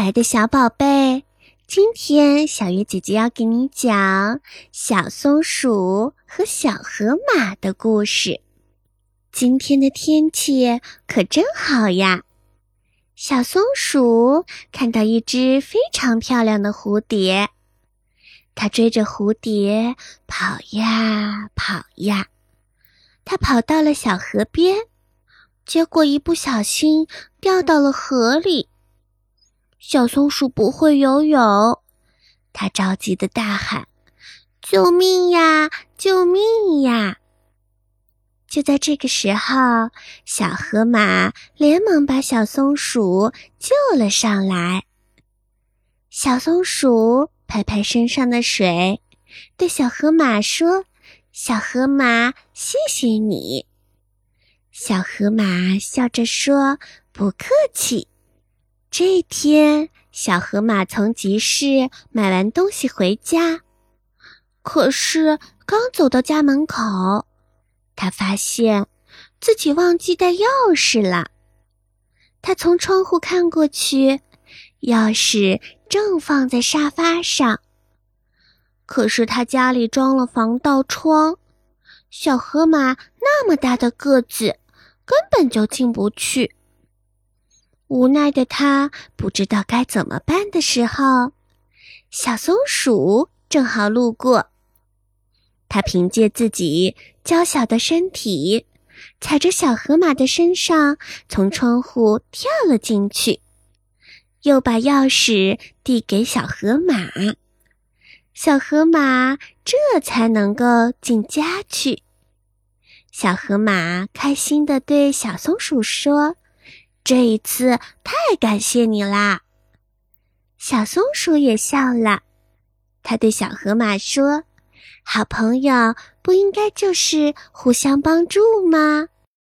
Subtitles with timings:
[0.00, 1.26] 可爱的小宝贝，
[1.66, 4.40] 今天小月姐姐要给你讲
[4.72, 8.40] 小松鼠和小河马的故事。
[9.30, 12.22] 今天的天气可真好呀！
[13.14, 17.50] 小松鼠看到一只非常漂亮的蝴蝶，
[18.54, 19.96] 它追着蝴蝶
[20.26, 22.28] 跑呀跑呀，
[23.26, 24.78] 它跑到了小河边，
[25.66, 27.06] 结果一不小心
[27.38, 28.70] 掉到了河里。
[29.82, 31.80] 小松鼠不会游泳，
[32.52, 33.88] 它着急的大喊
[34.60, 35.70] ：“救命呀！
[35.96, 37.16] 救命呀！”
[38.46, 39.88] 就在这个时候，
[40.26, 44.84] 小河马连忙把小松鼠救了上来。
[46.10, 49.00] 小松鼠拍拍身上的水，
[49.56, 50.84] 对小河马说
[51.32, 53.64] ：“小河马，谢谢你。”
[54.70, 56.78] 小河马笑着说
[57.12, 58.08] ：“不客气。”
[58.90, 63.60] 这天，小河马从集市买完东西回家，
[64.62, 67.24] 可是刚走到家门口，
[67.94, 68.88] 他发现
[69.40, 70.42] 自己忘记带钥
[70.74, 71.28] 匙了。
[72.42, 74.20] 他从窗户看过去，
[74.80, 77.60] 钥匙正放在沙发上。
[78.86, 81.36] 可是他家里装了防盗窗，
[82.10, 84.58] 小河马那么大的个子，
[85.04, 86.56] 根本就进不去。
[87.90, 91.32] 无奈的他不知道该怎么办的时候，
[92.08, 94.46] 小松鼠正好路过。
[95.68, 98.66] 它凭借自己娇小的身体，
[99.20, 103.40] 踩着小河马的身上，从窗户跳了进去，
[104.42, 106.94] 又把钥匙递给小河马。
[108.32, 112.04] 小河马这才能够进家去。
[113.10, 116.36] 小河马开心地对小松鼠说。
[117.10, 119.40] 这一次太感谢你啦！
[120.58, 122.22] 小松鼠也笑了，
[123.02, 124.44] 他对小河马说
[125.02, 129.08] ：“好朋友不应该就是互相帮助吗？”